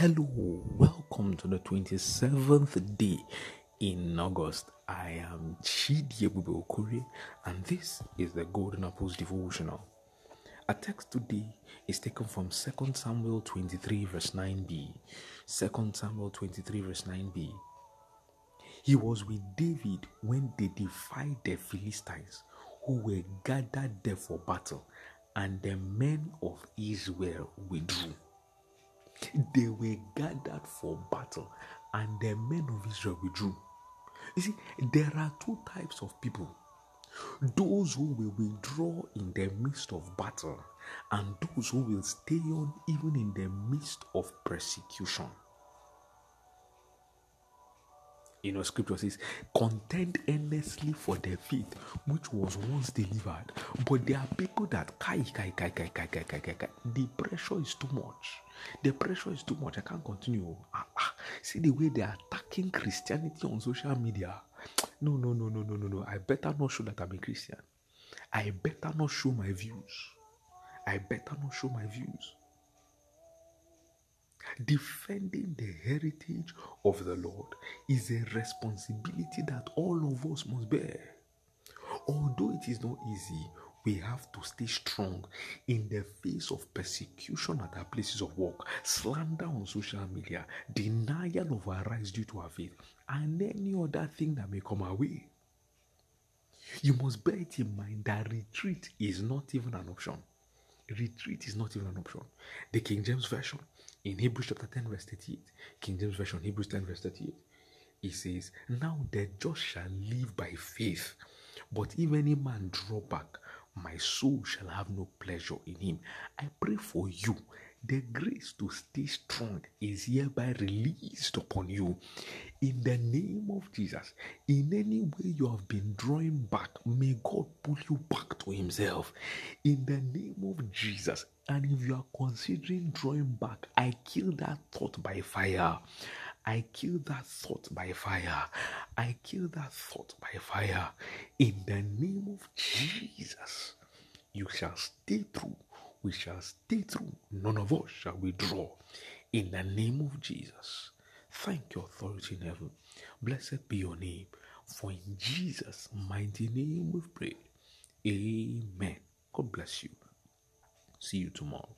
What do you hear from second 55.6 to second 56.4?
kai kai kai kai